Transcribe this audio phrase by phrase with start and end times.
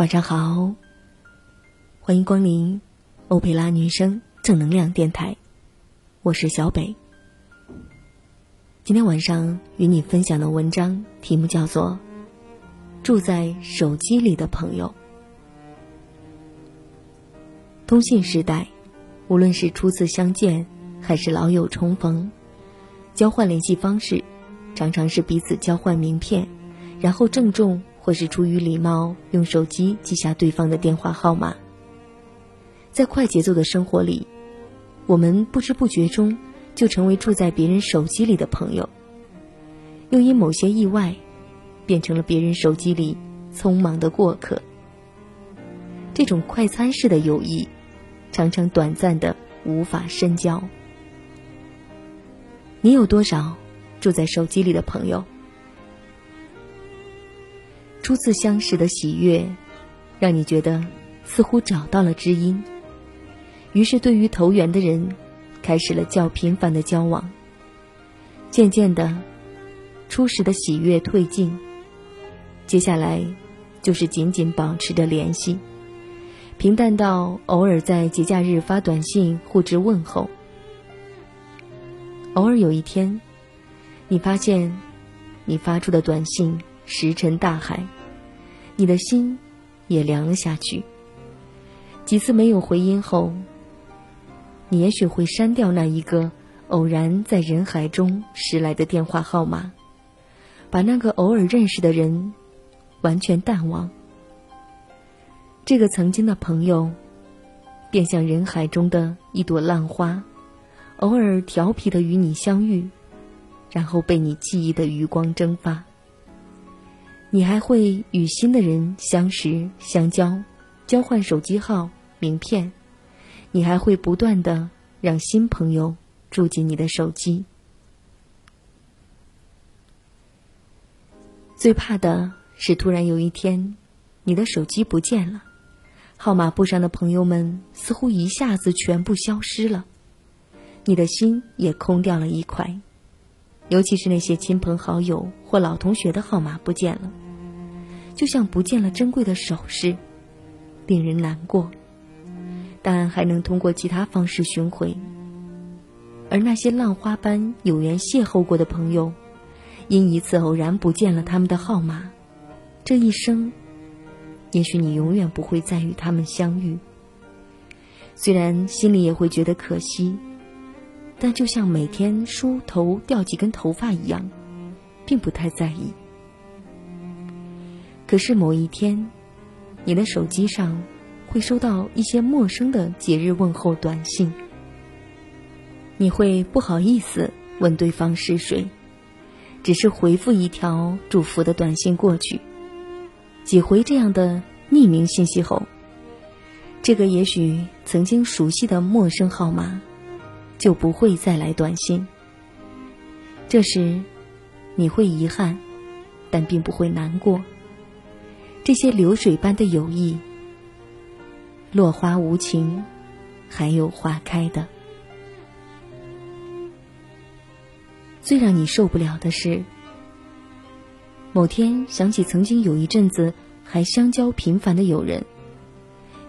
[0.00, 0.74] 晚上好，
[2.00, 2.80] 欢迎光临
[3.28, 5.36] 欧佩拉女生正能量电台，
[6.22, 6.96] 我是小北。
[8.82, 11.98] 今天晚上与你分享的文章题目叫做
[13.04, 14.86] 《住在手机里的朋友》。
[17.86, 18.68] 通信时代，
[19.28, 20.66] 无论是初次相见，
[21.02, 22.30] 还是老友重逢，
[23.12, 24.24] 交换联系方式，
[24.74, 26.48] 常常是彼此交换名片，
[27.00, 27.82] 然后郑重。
[28.00, 31.54] 或是出于礼貌，用手机记下对方的电话号码。
[32.90, 34.26] 在快节奏的生活里，
[35.06, 36.36] 我们不知不觉中
[36.74, 38.88] 就成为住在别人手机里的朋友，
[40.08, 41.14] 又因某些意外，
[41.86, 43.16] 变成了别人手机里
[43.54, 44.60] 匆忙的过客。
[46.14, 47.68] 这种快餐式的友谊，
[48.32, 50.62] 常常短暂的无法深交。
[52.80, 53.56] 你有多少
[54.00, 55.24] 住在手机里的朋友？
[58.10, 59.48] 初次相识的喜悦，
[60.18, 60.84] 让你觉得
[61.22, 62.60] 似乎找到了知音。
[63.72, 65.14] 于是，对于投缘的人，
[65.62, 67.30] 开始了较频繁的交往。
[68.50, 69.16] 渐渐的，
[70.08, 71.56] 初时的喜悦褪尽，
[72.66, 73.24] 接下来
[73.80, 75.56] 就是紧紧保持着联系，
[76.58, 80.28] 平淡到偶尔在节假日发短信互致问候。
[82.34, 83.20] 偶尔有一天，
[84.08, 84.76] 你发现
[85.44, 87.86] 你发出的短信石沉大海。
[88.80, 89.38] 你的心
[89.88, 90.82] 也凉了下去。
[92.06, 93.30] 几次没有回音后，
[94.70, 96.32] 你也许会删掉那一个
[96.68, 99.70] 偶然在人海中拾来的电话号码，
[100.70, 102.32] 把那个偶尔认识的人
[103.02, 103.90] 完全淡忘。
[105.66, 106.90] 这个曾经的朋友，
[107.90, 110.22] 便像人海中的一朵浪花，
[111.00, 112.88] 偶尔调皮的与你相遇，
[113.70, 115.84] 然后被你记忆的余光蒸发。
[117.30, 120.42] 你还会与新的人相识、相交，
[120.86, 122.72] 交换手机号、名片。
[123.52, 124.68] 你还会不断的
[125.00, 125.96] 让新朋友
[126.30, 127.44] 住进你的手机。
[131.56, 133.76] 最怕的是突然有一天，
[134.24, 135.42] 你的手机不见了，
[136.16, 139.84] 号码簿上的朋友们似乎一下子全部消失了，
[140.84, 142.80] 你的心也空掉了一块。
[143.68, 147.12] 尤其是那些亲朋好友或老同学的号码不见了。
[148.20, 149.96] 就像不见了珍贵的首饰，
[150.86, 151.70] 令人难过。
[152.82, 154.94] 但还能通过其他方式寻回。
[156.28, 159.10] 而那些浪花般有缘邂逅过的朋友，
[159.88, 162.10] 因一次偶然不见了他们的号码，
[162.84, 163.50] 这一生，
[164.52, 166.78] 也许你永远不会再与他们相遇。
[168.14, 170.14] 虽然心里也会觉得可惜，
[171.18, 174.28] 但就像每天梳头掉几根头发一样，
[175.06, 175.90] 并不太在意。
[178.10, 179.08] 可是某一天，
[179.84, 180.82] 你的手机上
[181.28, 184.32] 会收到一些陌生的节日问候短信，
[185.96, 188.68] 你会不好意思问对方是谁，
[189.62, 192.40] 只是回复一条祝福的短信过去。
[193.44, 195.62] 几回这样的匿名信息后，
[196.82, 199.80] 这个也许曾经熟悉的陌生号码
[200.58, 202.04] 就不会再来短信。
[203.48, 204.00] 这时，
[204.74, 205.56] 你会遗憾，
[206.28, 207.40] 但并不会难过。
[208.70, 210.16] 这些流水般的友谊，
[211.72, 212.84] 落花无情，
[213.48, 214.68] 还有花开的。
[218.22, 219.64] 最让你受不了的是，
[221.32, 225.24] 某天想起曾经有一阵子还相交频繁的友人，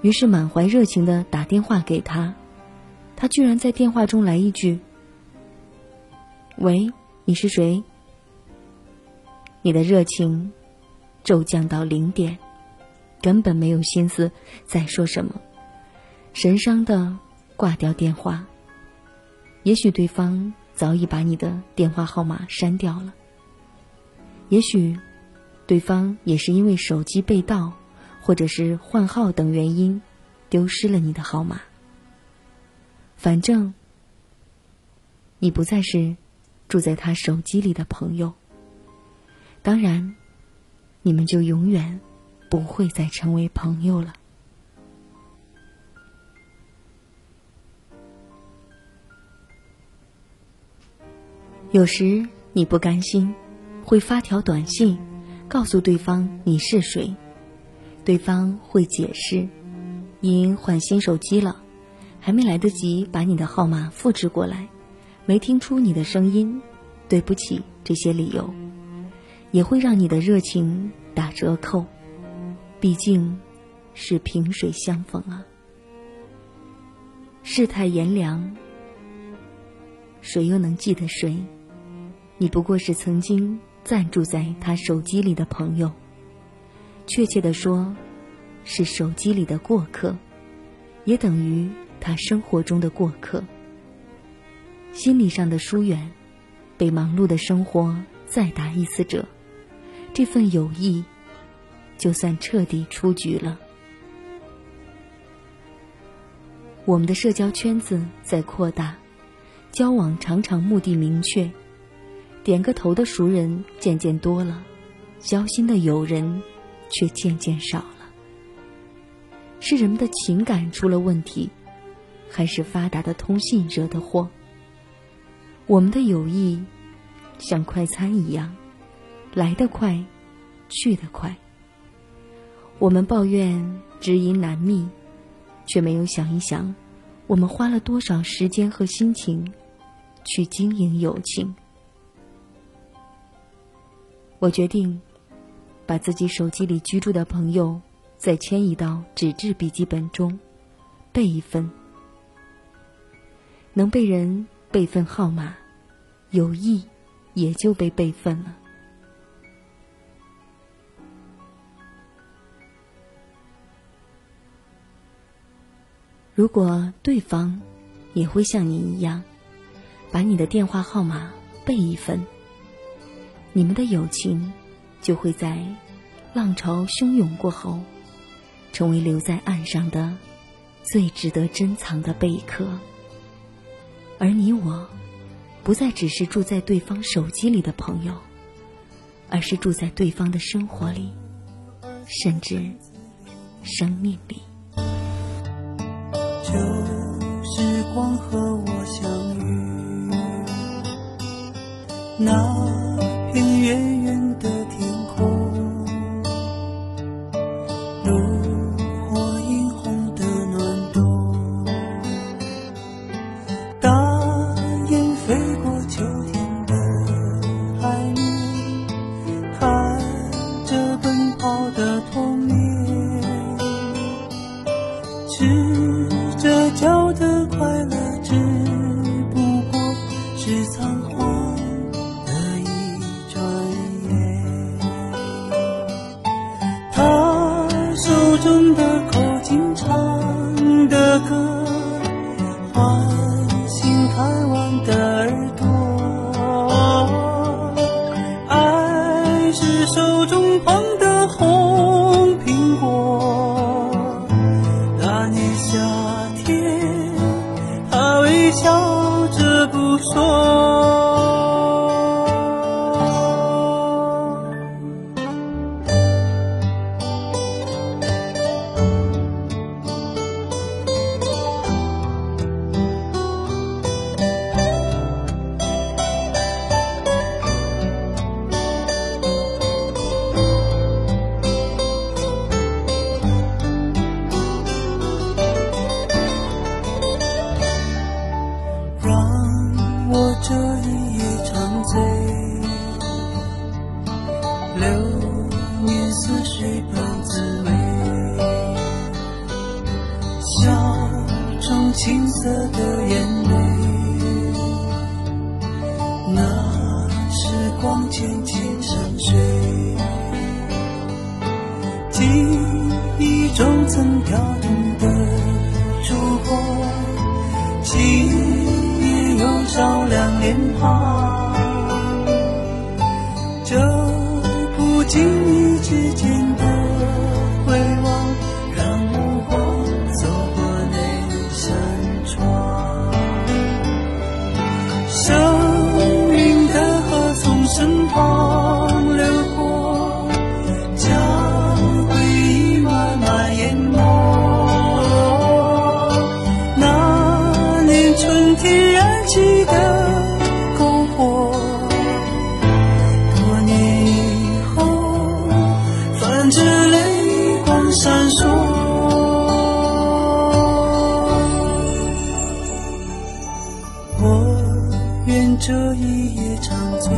[0.00, 2.34] 于是满怀热情的打电话给他，
[3.16, 4.78] 他居然在电话中来一句
[6.56, 6.90] ：“喂，
[7.26, 7.84] 你是谁？”
[9.60, 10.54] 你的热情。
[11.30, 12.36] 骤降到零点，
[13.22, 14.28] 根本没有心思
[14.66, 15.40] 再说什么，
[16.32, 17.16] 神伤的
[17.54, 18.44] 挂掉电话。
[19.62, 23.14] 也许对方早已把你的电话号码删掉了，
[24.48, 24.98] 也许
[25.68, 27.72] 对方也是因为手机被盗，
[28.20, 30.02] 或者是换号等原因，
[30.48, 31.60] 丢失了你的号码。
[33.16, 33.72] 反正，
[35.38, 36.16] 你不再是
[36.66, 38.32] 住在他手机里的朋友。
[39.62, 40.16] 当然。
[41.02, 42.00] 你们就永远
[42.50, 44.12] 不会再成为朋友了。
[51.70, 53.32] 有时你不甘心，
[53.84, 54.98] 会发条短信
[55.46, 57.14] 告诉对方你是谁，
[58.04, 59.48] 对方会解释，
[60.20, 61.62] 因换新手机了，
[62.18, 64.68] 还没来得及把你的号码复制过来，
[65.26, 66.60] 没听出你的声音，
[67.08, 68.52] 对不起，这些理由。
[69.50, 71.84] 也会让你的热情打折扣，
[72.80, 73.38] 毕竟
[73.94, 75.44] 是萍水相逢啊。
[77.42, 78.56] 世态炎凉，
[80.20, 81.36] 谁又能记得谁？
[82.38, 85.90] 你不过是曾经暂住在他手机里的朋友，
[87.06, 87.94] 确切的说，
[88.64, 90.16] 是手机里的过客，
[91.04, 91.68] 也等于
[92.00, 93.42] 他生活中的过客。
[94.92, 96.10] 心理上的疏远，
[96.78, 97.96] 被忙碌的生活
[98.26, 99.26] 再打一次折，
[100.12, 101.04] 这份友谊，
[101.96, 103.58] 就算彻底出局了。
[106.84, 108.96] 我们的社交圈子在扩大，
[109.70, 111.50] 交往常常目的明确，
[112.42, 114.62] 点个头的熟人渐渐多了，
[115.20, 116.42] 交心的友人
[116.88, 118.10] 却渐渐少了。
[119.60, 121.48] 是人们的情感出了问题，
[122.28, 124.28] 还是发达的通信惹的祸？
[125.66, 126.60] 我们的友谊
[127.38, 128.56] 像快餐一样，
[129.32, 130.02] 来得快，
[130.68, 131.34] 去得快。
[132.78, 134.88] 我们抱怨知音难觅，
[135.66, 136.74] 却没有想一想，
[137.26, 139.52] 我们花了多少时间和心情
[140.24, 141.54] 去经营友情。
[144.38, 145.00] 我决定
[145.86, 147.80] 把自己手机里居住的朋友
[148.16, 150.38] 再迁移到纸质笔记本中，
[151.12, 151.70] 备一份，
[153.74, 155.54] 能被人备份号码。
[156.30, 156.84] 有意，
[157.34, 158.56] 也就被备份了。
[166.40, 167.60] 如果对方
[168.14, 169.22] 也会像你一样，
[170.10, 171.32] 把你的电话号码
[171.66, 172.24] 备一份，
[173.52, 174.50] 你们的友情
[175.02, 175.62] 就会在
[176.32, 177.80] 浪潮汹涌过后，
[178.72, 180.16] 成为留在岸上的
[180.82, 182.66] 最值得珍藏的贝壳。
[184.18, 184.88] 而你我。
[185.62, 188.14] 不再只是住在对方手机里的朋友，
[189.28, 191.12] 而是住在对方的生活里，
[192.06, 192.62] 甚至
[193.62, 194.40] 生命里。
[198.20, 200.10] 和我相遇，
[202.18, 202.69] 那
[231.08, 231.56] 黄
[232.26, 232.64] 的一
[233.32, 233.34] 转
[234.08, 234.10] 眼，
[236.92, 236.98] 他
[237.96, 238.04] 手
[238.38, 239.86] 中的口琴唱
[240.88, 241.30] 的歌，
[242.72, 242.78] 唤
[243.68, 245.62] 醒贪玩的耳朵。
[248.48, 251.09] 爱是手中捧的
[307.80, 309.34] 光渐渐沉睡，
[312.10, 312.22] 记
[313.18, 315.06] 忆中曾跳动的
[316.04, 316.58] 烛火。
[317.82, 317.98] 今
[319.00, 319.44] 夜又
[319.74, 321.29] 照亮脸庞，
[349.30, 349.72] 天燃起的
[350.76, 351.52] 篝火，
[353.36, 354.08] 多年以
[354.74, 354.78] 后，
[356.18, 356.96] 泛着泪
[357.64, 358.48] 光闪烁。
[364.20, 364.24] 我
[365.26, 367.12] 愿这一夜长醉。